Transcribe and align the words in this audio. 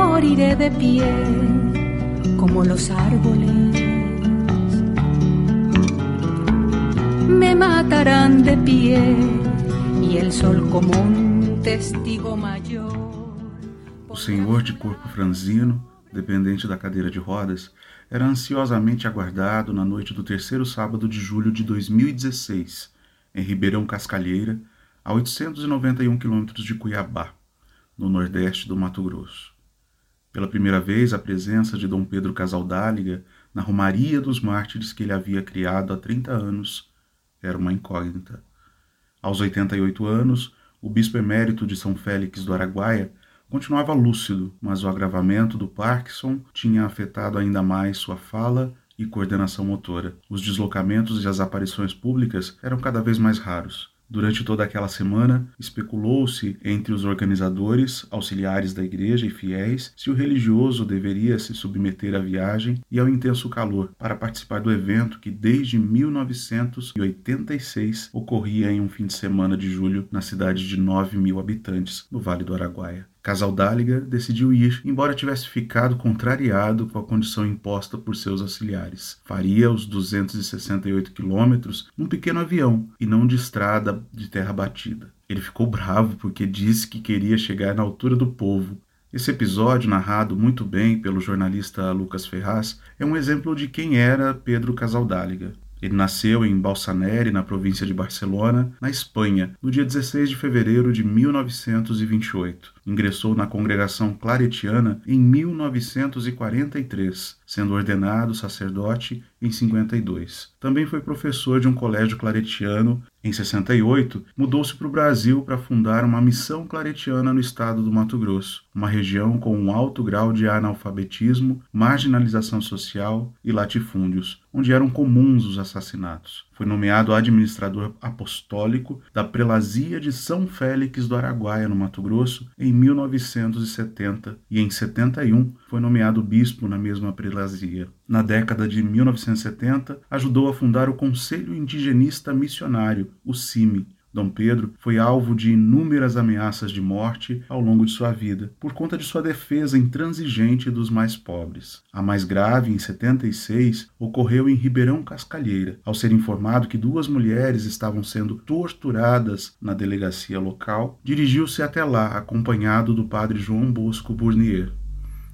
moriré 0.00 0.56
de 0.56 0.70
pie 0.70 1.04
como 2.38 2.64
los 2.64 2.90
árboles. 2.90 3.50
Me 7.28 7.54
matarán 7.54 8.42
de 8.42 8.56
pie 8.56 8.98
y 10.02 10.16
el 10.16 10.32
sol 10.32 10.68
como 10.70 10.92
testigo 11.62 12.36
mayor. 12.36 12.92
O 14.08 14.16
senhor 14.16 14.62
de 14.62 14.72
corpo 14.72 15.06
franzino, 15.10 15.74
dependente 16.12 16.66
da 16.66 16.78
cadeira 16.78 17.10
de 17.10 17.18
rodas, 17.18 17.72
era 18.10 18.24
ansiosamente 18.24 19.06
aguardado 19.06 19.72
na 19.72 19.84
noite 19.84 20.14
do 20.14 20.24
terceiro 20.24 20.64
sábado 20.64 21.06
de 21.08 21.20
julho 21.20 21.52
de 21.52 21.62
2016, 21.62 22.90
em 23.34 23.42
Ribeirão 23.42 23.86
Cascalheira, 23.86 24.58
a 25.04 25.12
891 25.12 26.18
quilômetros 26.18 26.64
de 26.64 26.74
Cuiabá, 26.74 27.34
no 27.96 28.08
nordeste 28.08 28.66
do 28.66 28.76
Mato 28.76 29.02
Grosso. 29.04 29.59
Pela 30.32 30.46
primeira 30.46 30.80
vez, 30.80 31.12
a 31.12 31.18
presença 31.18 31.76
de 31.76 31.88
Dom 31.88 32.04
Pedro 32.04 32.32
Casaldáliga 32.32 33.24
na 33.52 33.62
Romaria 33.62 34.20
dos 34.20 34.40
Mártires 34.40 34.92
que 34.92 35.02
ele 35.02 35.12
havia 35.12 35.42
criado 35.42 35.92
há 35.92 35.96
30 35.96 36.30
anos 36.30 36.88
era 37.42 37.58
uma 37.58 37.72
incógnita. 37.72 38.42
Aos 39.20 39.40
88 39.40 40.06
anos, 40.06 40.54
o 40.80 40.88
bispo 40.88 41.18
emérito 41.18 41.66
de 41.66 41.76
São 41.76 41.96
Félix 41.96 42.44
do 42.44 42.54
Araguaia 42.54 43.12
continuava 43.50 43.92
lúcido, 43.92 44.54
mas 44.60 44.84
o 44.84 44.88
agravamento 44.88 45.58
do 45.58 45.66
Parkinson 45.66 46.40
tinha 46.52 46.84
afetado 46.84 47.36
ainda 47.36 47.62
mais 47.62 47.98
sua 47.98 48.16
fala 48.16 48.72
e 48.96 49.04
coordenação 49.04 49.64
motora. 49.64 50.16
Os 50.28 50.40
deslocamentos 50.40 51.24
e 51.24 51.28
as 51.28 51.40
aparições 51.40 51.92
públicas 51.92 52.56
eram 52.62 52.78
cada 52.78 53.02
vez 53.02 53.18
mais 53.18 53.38
raros. 53.38 53.89
Durante 54.10 54.42
toda 54.42 54.64
aquela 54.64 54.88
semana, 54.88 55.46
especulou-se 55.56 56.58
entre 56.64 56.92
os 56.92 57.04
organizadores, 57.04 58.04
auxiliares 58.10 58.74
da 58.74 58.82
igreja 58.82 59.24
e 59.24 59.30
fiéis 59.30 59.92
se 59.96 60.10
o 60.10 60.14
religioso 60.14 60.84
deveria 60.84 61.38
se 61.38 61.54
submeter 61.54 62.16
à 62.16 62.18
viagem 62.18 62.80
e 62.90 62.98
ao 62.98 63.08
intenso 63.08 63.48
calor 63.48 63.92
para 63.96 64.16
participar 64.16 64.60
do 64.60 64.72
evento 64.72 65.20
que 65.20 65.30
desde 65.30 65.78
1986 65.78 68.10
ocorria 68.12 68.72
em 68.72 68.80
um 68.80 68.88
fim 68.88 69.06
de 69.06 69.12
semana 69.12 69.56
de 69.56 69.70
julho 69.70 70.08
na 70.10 70.20
cidade 70.20 70.66
de 70.66 70.76
9 70.76 71.16
mil 71.16 71.38
habitantes, 71.38 72.08
no 72.10 72.18
Vale 72.18 72.42
do 72.42 72.52
Araguaia. 72.52 73.06
Casaldáliga 73.22 74.00
decidiu 74.00 74.52
ir, 74.52 74.80
embora 74.84 75.14
tivesse 75.14 75.48
ficado 75.48 75.96
contrariado 75.96 76.86
com 76.86 76.98
a 76.98 77.04
condição 77.04 77.46
imposta 77.46 77.98
por 77.98 78.16
seus 78.16 78.40
auxiliares. 78.40 79.20
Faria 79.24 79.70
os 79.70 79.84
268 79.84 81.12
quilômetros 81.12 81.90
num 81.96 82.06
pequeno 82.06 82.40
avião 82.40 82.88
e 82.98 83.04
não 83.04 83.26
de 83.26 83.36
estrada 83.36 84.02
de 84.12 84.28
terra 84.28 84.52
batida. 84.52 85.12
Ele 85.28 85.40
ficou 85.40 85.66
bravo 85.66 86.16
porque 86.16 86.46
disse 86.46 86.88
que 86.88 87.00
queria 87.00 87.36
chegar 87.36 87.74
na 87.74 87.82
altura 87.82 88.16
do 88.16 88.26
povo. 88.26 88.76
Esse 89.12 89.30
episódio, 89.30 89.90
narrado 89.90 90.36
muito 90.36 90.64
bem 90.64 91.00
pelo 91.00 91.20
jornalista 91.20 91.92
Lucas 91.92 92.26
Ferraz, 92.26 92.80
é 92.98 93.04
um 93.04 93.16
exemplo 93.16 93.54
de 93.54 93.68
quem 93.68 93.98
era 93.98 94.32
Pedro 94.32 94.72
Casaldáliga. 94.72 95.52
Ele 95.82 95.96
nasceu 95.96 96.44
em 96.44 96.58
Balsaneri, 96.58 97.30
na 97.30 97.42
província 97.42 97.86
de 97.86 97.94
Barcelona, 97.94 98.72
na 98.80 98.90
Espanha, 98.90 99.56
no 99.62 99.70
dia 99.70 99.84
16 99.84 100.28
de 100.28 100.36
fevereiro 100.36 100.92
de 100.92 101.02
1928. 101.02 102.74
Ingressou 102.86 103.34
na 103.34 103.46
congregação 103.46 104.14
claretiana 104.14 105.02
em 105.06 105.20
1943, 105.20 107.36
sendo 107.46 107.74
ordenado 107.74 108.34
sacerdote 108.34 109.22
em 109.40 109.50
52. 109.50 110.50
Também 110.60 110.86
foi 110.86 111.00
professor 111.00 111.60
de 111.60 111.68
um 111.68 111.72
colégio 111.72 112.16
claretiano. 112.16 113.02
Em 113.22 113.32
68, 113.32 114.24
mudou-se 114.36 114.74
para 114.74 114.86
o 114.86 114.90
Brasil 114.90 115.42
para 115.42 115.58
fundar 115.58 116.04
uma 116.04 116.20
missão 116.20 116.66
claretiana 116.66 117.34
no 117.34 117.40
estado 117.40 117.82
do 117.82 117.92
Mato 117.92 118.18
Grosso, 118.18 118.64
uma 118.74 118.88
região 118.88 119.38
com 119.38 119.56
um 119.56 119.72
alto 119.72 120.02
grau 120.02 120.32
de 120.32 120.48
analfabetismo, 120.48 121.62
marginalização 121.72 122.60
social 122.60 123.32
e 123.44 123.52
latifúndios, 123.52 124.42
onde 124.52 124.72
eram 124.72 124.88
comuns 124.88 125.44
os 125.44 125.58
assassinatos. 125.58 126.44
Foi 126.52 126.66
nomeado 126.66 127.14
administrador 127.14 127.92
apostólico 128.00 129.00
da 129.14 129.24
prelazia 129.24 130.00
de 130.00 130.12
São 130.12 130.46
Félix 130.46 131.08
do 131.08 131.16
Araguaia, 131.16 131.68
no 131.68 131.76
Mato 131.76 132.02
Grosso, 132.02 132.48
em 132.58 132.69
1970 132.72 134.38
e 134.50 134.60
em 134.60 134.70
71 134.70 135.54
foi 135.68 135.80
nomeado 135.80 136.22
bispo 136.22 136.68
na 136.68 136.78
mesma 136.78 137.12
prelazia. 137.12 137.88
Na 138.08 138.22
década 138.22 138.68
de 138.68 138.82
1970, 138.82 140.00
ajudou 140.10 140.48
a 140.48 140.54
fundar 140.54 140.88
o 140.88 140.94
Conselho 140.94 141.54
Indigenista 141.54 142.34
Missionário, 142.34 143.10
o 143.24 143.34
CIMI, 143.34 143.86
Dom 144.12 144.28
Pedro 144.28 144.74
foi 144.78 144.98
alvo 144.98 145.34
de 145.34 145.52
inúmeras 145.52 146.16
ameaças 146.16 146.72
de 146.72 146.80
morte 146.80 147.42
ao 147.48 147.60
longo 147.60 147.84
de 147.84 147.92
sua 147.92 148.10
vida, 148.10 148.52
por 148.58 148.72
conta 148.72 148.98
de 148.98 149.04
sua 149.04 149.22
defesa 149.22 149.78
intransigente 149.78 150.70
dos 150.70 150.90
mais 150.90 151.16
pobres. 151.16 151.82
A 151.92 152.02
mais 152.02 152.24
grave, 152.24 152.72
em 152.72 152.78
76, 152.78 153.88
ocorreu 153.98 154.48
em 154.48 154.54
Ribeirão 154.54 155.02
Cascalheira, 155.02 155.78
ao 155.84 155.94
ser 155.94 156.10
informado 156.10 156.66
que 156.66 156.76
duas 156.76 157.06
mulheres 157.06 157.64
estavam 157.64 158.02
sendo 158.02 158.34
torturadas 158.34 159.56
na 159.60 159.74
delegacia 159.74 160.40
local, 160.40 160.98
dirigiu-se 161.04 161.62
até 161.62 161.84
lá 161.84 162.16
acompanhado 162.16 162.92
do 162.92 163.04
padre 163.04 163.38
João 163.38 163.72
Bosco 163.72 164.12
Burnier. 164.12 164.72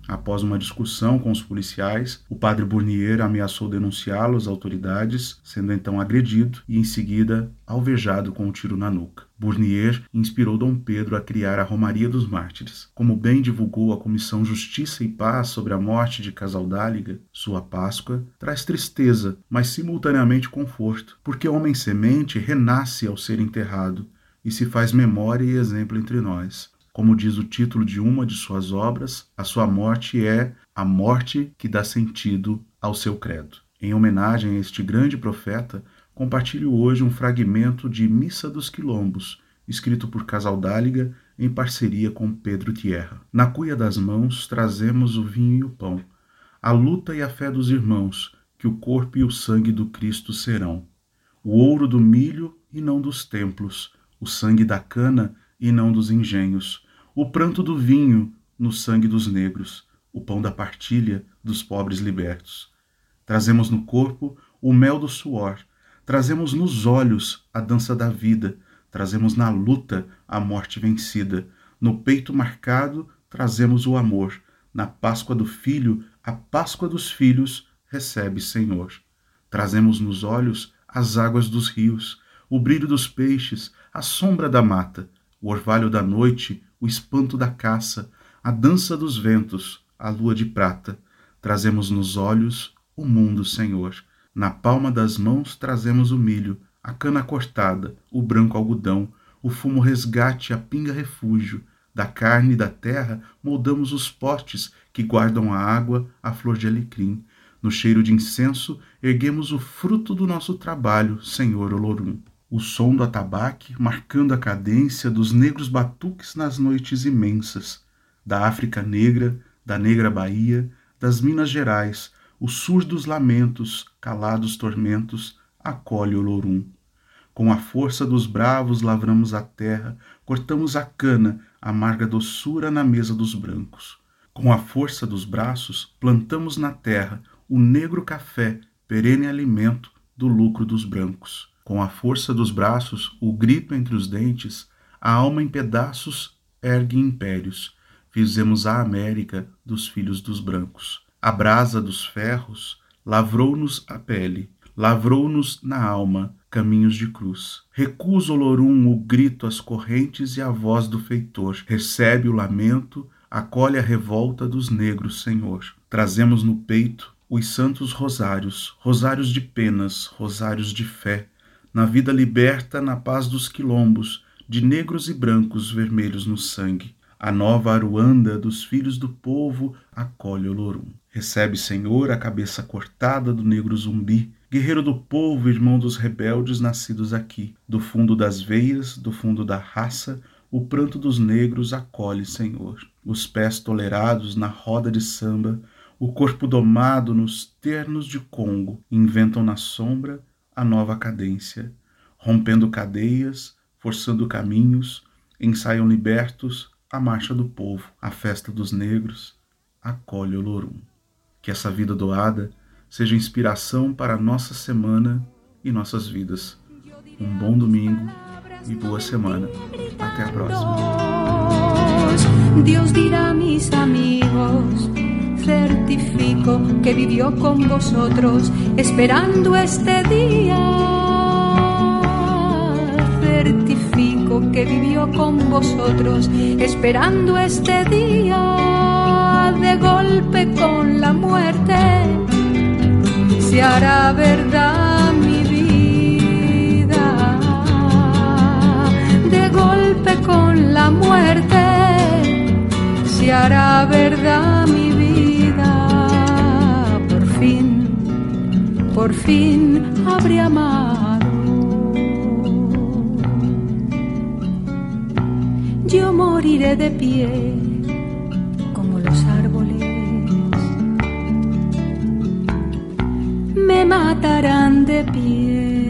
Após 0.08 0.42
uma 0.42 0.58
discussão 0.58 1.18
com 1.18 1.30
os 1.30 1.42
policiais, 1.42 2.24
o 2.28 2.36
padre 2.36 2.64
Burnier 2.64 3.20
ameaçou 3.20 3.68
denunciá-lo 3.68 4.36
às 4.36 4.46
autoridades, 4.46 5.40
sendo 5.42 5.72
então 5.72 6.00
agredido 6.00 6.60
e 6.68 6.78
em 6.78 6.84
seguida 6.84 7.50
alvejado 7.66 8.32
com 8.32 8.46
um 8.46 8.52
tiro 8.52 8.76
na 8.76 8.90
nuca. 8.90 9.24
Burnier 9.38 10.02
inspirou 10.14 10.56
Dom 10.56 10.76
Pedro 10.76 11.16
a 11.16 11.20
criar 11.20 11.58
a 11.58 11.64
Romaria 11.64 12.08
dos 12.08 12.26
Mártires. 12.26 12.88
Como 12.94 13.16
bem 13.16 13.42
divulgou 13.42 13.92
a 13.92 13.98
Comissão 13.98 14.44
Justiça 14.44 15.04
e 15.04 15.08
Paz 15.08 15.48
sobre 15.48 15.74
a 15.74 15.78
morte 15.78 16.22
de 16.22 16.32
Casaldáliga, 16.32 17.20
sua 17.32 17.60
Páscoa 17.60 18.24
traz 18.38 18.64
tristeza, 18.64 19.36
mas 19.50 19.68
simultaneamente 19.68 20.48
conforto, 20.48 21.18
porque 21.22 21.48
o 21.48 21.54
homem 21.54 21.74
semente 21.74 22.38
renasce 22.38 23.06
ao 23.06 23.16
ser 23.16 23.40
enterrado 23.40 24.06
e 24.44 24.50
se 24.50 24.64
faz 24.64 24.92
memória 24.92 25.44
e 25.44 25.56
exemplo 25.56 25.98
entre 25.98 26.20
nós. 26.20 26.70
Como 26.96 27.14
diz 27.14 27.36
o 27.36 27.44
título 27.44 27.84
de 27.84 28.00
uma 28.00 28.24
de 28.24 28.32
suas 28.32 28.72
obras, 28.72 29.30
a 29.36 29.44
sua 29.44 29.66
morte 29.66 30.26
é 30.26 30.54
a 30.74 30.82
morte 30.82 31.52
que 31.58 31.68
dá 31.68 31.84
sentido 31.84 32.64
ao 32.80 32.94
seu 32.94 33.18
credo. 33.18 33.58
Em 33.82 33.92
homenagem 33.92 34.56
a 34.56 34.58
este 34.58 34.82
grande 34.82 35.14
profeta, 35.14 35.84
compartilho 36.14 36.72
hoje 36.72 37.04
um 37.04 37.10
fragmento 37.10 37.86
de 37.86 38.08
Missa 38.08 38.48
dos 38.48 38.70
Quilombos, 38.70 39.42
escrito 39.68 40.08
por 40.08 40.24
Casaldáliga 40.24 41.14
em 41.38 41.50
parceria 41.50 42.10
com 42.10 42.32
Pedro 42.32 42.72
Tierra. 42.72 43.20
Na 43.30 43.46
cuia 43.46 43.76
das 43.76 43.98
mãos 43.98 44.46
trazemos 44.46 45.18
o 45.18 45.22
vinho 45.22 45.58
e 45.58 45.64
o 45.64 45.68
pão, 45.68 46.02
a 46.62 46.72
luta 46.72 47.14
e 47.14 47.20
a 47.20 47.28
fé 47.28 47.50
dos 47.50 47.68
irmãos, 47.68 48.34
que 48.56 48.66
o 48.66 48.78
corpo 48.78 49.18
e 49.18 49.22
o 49.22 49.30
sangue 49.30 49.70
do 49.70 49.84
Cristo 49.84 50.32
serão. 50.32 50.86
O 51.44 51.58
ouro 51.58 51.86
do 51.86 52.00
milho 52.00 52.56
e 52.72 52.80
não 52.80 53.02
dos 53.02 53.22
templos, 53.22 53.92
o 54.18 54.26
sangue 54.26 54.64
da 54.64 54.78
cana 54.78 55.36
e 55.60 55.70
não 55.70 55.92
dos 55.92 56.10
engenhos, 56.10 56.85
o 57.16 57.30
pranto 57.30 57.62
do 57.62 57.78
vinho 57.78 58.30
no 58.58 58.70
sangue 58.70 59.08
dos 59.08 59.26
negros, 59.26 59.88
o 60.12 60.20
pão 60.20 60.42
da 60.42 60.52
partilha 60.52 61.24
dos 61.42 61.62
pobres 61.62 61.98
libertos. 61.98 62.70
Trazemos 63.24 63.70
no 63.70 63.86
corpo 63.86 64.36
o 64.60 64.70
mel 64.70 64.98
do 64.98 65.08
suor, 65.08 65.58
trazemos 66.04 66.52
nos 66.52 66.84
olhos 66.84 67.48
a 67.54 67.60
dança 67.62 67.96
da 67.96 68.10
vida, 68.10 68.58
trazemos 68.90 69.34
na 69.34 69.48
luta 69.48 70.06
a 70.28 70.38
morte 70.38 70.78
vencida, 70.78 71.48
no 71.80 72.00
peito 72.00 72.34
marcado 72.34 73.08
trazemos 73.30 73.86
o 73.86 73.96
amor, 73.96 74.38
na 74.74 74.86
Páscoa 74.86 75.34
do 75.34 75.46
Filho, 75.46 76.04
a 76.22 76.32
Páscoa 76.32 76.86
dos 76.86 77.10
Filhos, 77.10 77.66
recebe, 77.86 78.42
Senhor. 78.42 78.92
Trazemos 79.48 80.00
nos 80.00 80.22
olhos 80.22 80.74
as 80.86 81.16
águas 81.16 81.48
dos 81.48 81.70
rios, 81.70 82.20
o 82.50 82.60
brilho 82.60 82.86
dos 82.86 83.08
peixes, 83.08 83.72
a 83.90 84.02
sombra 84.02 84.50
da 84.50 84.60
mata, 84.60 85.08
o 85.40 85.48
orvalho 85.48 85.88
da 85.88 86.02
noite, 86.02 86.62
o 86.80 86.86
espanto 86.86 87.36
da 87.36 87.48
caça, 87.48 88.10
a 88.42 88.50
dança 88.50 88.96
dos 88.96 89.16
ventos, 89.16 89.84
a 89.98 90.10
lua 90.10 90.34
de 90.34 90.44
prata. 90.44 90.98
Trazemos 91.40 91.90
nos 91.90 92.16
olhos 92.16 92.74
o 92.96 93.04
mundo, 93.04 93.44
Senhor. 93.44 93.94
Na 94.34 94.50
palma 94.50 94.90
das 94.90 95.16
mãos 95.16 95.56
trazemos 95.56 96.10
o 96.10 96.18
milho, 96.18 96.60
a 96.82 96.92
cana 96.92 97.22
cortada, 97.22 97.96
o 98.10 98.22
branco 98.22 98.56
algodão, 98.56 99.08
o 99.42 99.48
fumo 99.48 99.80
resgate, 99.80 100.52
a 100.52 100.58
pinga 100.58 100.92
refúgio. 100.92 101.62
Da 101.94 102.06
carne 102.06 102.52
e 102.52 102.56
da 102.56 102.68
terra 102.68 103.22
moldamos 103.42 103.92
os 103.92 104.10
potes 104.10 104.72
que 104.92 105.02
guardam 105.02 105.52
a 105.52 105.58
água, 105.58 106.08
a 106.22 106.32
flor 106.32 106.58
de 106.58 106.66
alecrim. 106.66 107.24
No 107.62 107.70
cheiro 107.70 108.02
de 108.02 108.12
incenso 108.12 108.78
erguemos 109.02 109.50
o 109.50 109.58
fruto 109.58 110.14
do 110.14 110.26
nosso 110.26 110.54
trabalho, 110.54 111.22
Senhor 111.22 111.72
Olorum 111.72 112.20
o 112.48 112.60
som 112.60 112.94
do 112.94 113.02
atabaque 113.02 113.74
marcando 113.80 114.32
a 114.32 114.38
cadência 114.38 115.10
dos 115.10 115.32
negros 115.32 115.68
batuques 115.68 116.36
nas 116.36 116.58
noites 116.58 117.04
imensas, 117.04 117.84
da 118.24 118.46
África 118.46 118.82
Negra, 118.82 119.38
da 119.64 119.78
Negra 119.78 120.08
Bahia, 120.08 120.70
das 121.00 121.20
Minas 121.20 121.50
Gerais, 121.50 122.12
os 122.38 122.54
surdos 122.54 123.04
lamentos, 123.04 123.86
calados 124.00 124.56
tormentos, 124.56 125.38
acolhe 125.58 126.14
o 126.14 126.20
Lorum. 126.20 126.64
Com 127.34 127.52
a 127.52 127.56
força 127.56 128.06
dos 128.06 128.26
bravos 128.26 128.80
lavramos 128.80 129.34
a 129.34 129.42
terra, 129.42 129.98
cortamos 130.24 130.76
a 130.76 130.84
cana, 130.84 131.40
amarga 131.60 132.06
doçura 132.06 132.70
na 132.70 132.84
mesa 132.84 133.12
dos 133.12 133.34
brancos. 133.34 133.98
Com 134.32 134.52
a 134.52 134.58
força 134.58 135.06
dos 135.06 135.24
braços, 135.24 135.96
plantamos 135.98 136.56
na 136.56 136.70
terra 136.70 137.22
o 137.48 137.58
negro 137.58 138.04
café, 138.04 138.60
perene 138.86 139.26
alimento 139.26 139.90
do 140.16 140.28
lucro 140.28 140.64
dos 140.64 140.84
brancos. 140.84 141.50
Com 141.66 141.82
a 141.82 141.88
força 141.88 142.32
dos 142.32 142.52
braços, 142.52 143.16
o 143.20 143.32
grito 143.32 143.74
entre 143.74 143.96
os 143.96 144.06
dentes, 144.06 144.68
a 145.00 145.10
alma 145.10 145.42
em 145.42 145.48
pedaços 145.48 146.38
ergue 146.62 146.96
impérios. 146.96 147.74
Fizemos 148.08 148.68
a 148.68 148.80
América 148.80 149.48
dos 149.64 149.88
filhos 149.88 150.20
dos 150.20 150.38
brancos. 150.38 151.02
A 151.20 151.32
brasa 151.32 151.82
dos 151.82 152.06
ferros 152.06 152.80
lavrou-nos 153.04 153.84
a 153.88 153.98
pele, 153.98 154.48
lavrou-nos 154.76 155.60
na 155.60 155.82
alma 155.82 156.36
caminhos 156.48 156.94
de 156.94 157.08
cruz. 157.08 157.64
Recusa 157.72 158.32
Olorum 158.32 158.86
o 158.86 158.96
grito, 159.00 159.44
as 159.44 159.60
correntes 159.60 160.36
e 160.36 160.40
a 160.40 160.50
voz 160.50 160.86
do 160.86 161.00
feitor. 161.00 161.64
Recebe 161.66 162.28
o 162.28 162.32
lamento, 162.32 163.10
acolhe 163.28 163.76
a 163.76 163.82
revolta 163.82 164.46
dos 164.46 164.70
negros, 164.70 165.20
Senhor. 165.20 165.64
Trazemos 165.90 166.44
no 166.44 166.58
peito 166.58 167.12
os 167.28 167.48
santos 167.48 167.90
rosários, 167.90 168.76
rosários 168.78 169.30
de 169.30 169.40
penas, 169.40 170.06
rosários 170.06 170.72
de 170.72 170.84
fé, 170.84 171.28
na 171.76 171.84
vida 171.84 172.10
liberta, 172.10 172.80
na 172.80 172.96
paz 172.96 173.26
dos 173.26 173.50
quilombos, 173.50 174.24
de 174.48 174.64
negros 174.64 175.10
e 175.10 175.12
brancos 175.12 175.70
vermelhos 175.70 176.24
no 176.24 176.38
sangue. 176.38 176.94
A 177.20 177.30
nova 177.30 177.70
aruanda 177.70 178.38
dos 178.38 178.64
filhos 178.64 178.96
do 178.96 179.10
povo 179.10 179.76
acolhe 179.92 180.48
Olorum. 180.48 180.86
Recebe, 181.10 181.54
Senhor, 181.58 182.10
a 182.10 182.16
cabeça 182.16 182.62
cortada 182.62 183.30
do 183.30 183.44
negro 183.44 183.76
zumbi, 183.76 184.32
guerreiro 184.50 184.82
do 184.82 184.94
povo, 184.94 185.50
irmão 185.50 185.78
dos 185.78 185.98
rebeldes 185.98 186.60
nascidos 186.60 187.12
aqui. 187.12 187.54
Do 187.68 187.78
fundo 187.78 188.16
das 188.16 188.40
veias, 188.40 188.96
do 188.96 189.12
fundo 189.12 189.44
da 189.44 189.58
raça, 189.58 190.18
o 190.50 190.64
pranto 190.64 190.98
dos 190.98 191.18
negros 191.18 191.74
acolhe, 191.74 192.24
Senhor. 192.24 192.78
Os 193.04 193.26
pés 193.26 193.60
tolerados 193.60 194.34
na 194.34 194.46
roda 194.46 194.90
de 194.90 195.02
samba, 195.02 195.60
o 195.98 196.10
corpo 196.10 196.46
domado 196.46 197.12
nos 197.12 197.44
ternos 197.60 198.06
de 198.06 198.18
Congo, 198.18 198.82
inventam 198.90 199.44
na 199.44 199.56
sombra 199.56 200.24
a 200.56 200.64
nova 200.64 200.96
cadência, 200.96 201.70
rompendo 202.16 202.70
cadeias, 202.70 203.54
forçando 203.78 204.26
caminhos, 204.26 205.04
ensaiam 205.38 205.86
libertos 205.86 206.70
a 206.90 206.98
marcha 206.98 207.34
do 207.34 207.44
povo, 207.44 207.84
a 208.00 208.10
festa 208.10 208.50
dos 208.50 208.72
negros, 208.72 209.38
acolhe 209.82 210.36
o 210.36 210.40
Lorum. 210.40 210.80
Que 211.42 211.50
essa 211.50 211.70
vida 211.70 211.94
doada 211.94 212.50
seja 212.88 213.14
inspiração 213.14 213.92
para 213.92 214.14
a 214.14 214.18
nossa 214.18 214.54
semana 214.54 215.22
e 215.62 215.70
nossas 215.70 216.08
vidas. 216.08 216.58
Um 217.20 217.38
bom 217.38 217.56
domingo 217.56 218.10
e 218.66 218.74
boa 218.74 219.00
semana. 219.00 219.48
Até 219.98 220.22
a 220.24 220.32
próxima. 220.32 220.76
Deus 222.64 222.92
dirá 222.92 223.34
mis 223.34 223.70
amigos, 223.72 224.88
certifico 225.46 226.60
que 226.82 226.92
vivió 226.92 227.34
con 227.36 227.68
vosotros 227.68 228.50
esperando 228.76 229.54
este 229.54 230.02
día. 230.14 230.58
Certifico 233.20 234.42
que 234.50 234.64
vivió 234.64 235.08
con 235.12 235.48
vosotros 235.48 236.28
esperando 236.58 237.38
este 237.38 237.84
día. 237.84 238.42
De 239.60 239.76
golpe 239.76 240.52
con 240.60 241.00
la 241.00 241.12
muerte 241.12 241.78
se 243.38 243.62
hará 243.62 244.12
verdad 244.12 245.12
mi 245.12 245.42
vida. 245.56 247.06
De 249.30 249.48
golpe 249.50 250.12
con 250.26 250.74
la 250.74 250.90
muerte 250.90 251.64
se 253.04 253.32
hará 253.32 253.86
verdad 253.86 254.35
fin 259.26 259.82
habré 260.06 260.38
amado. 260.38 261.26
Yo 265.86 266.12
moriré 266.12 266.76
de 266.76 266.90
pie 266.92 267.28
como 268.72 269.00
los 269.00 269.24
árboles 269.24 269.82
me 273.68 273.84
matarán 273.84 274.86
de 274.86 275.02
pie. 275.14 275.85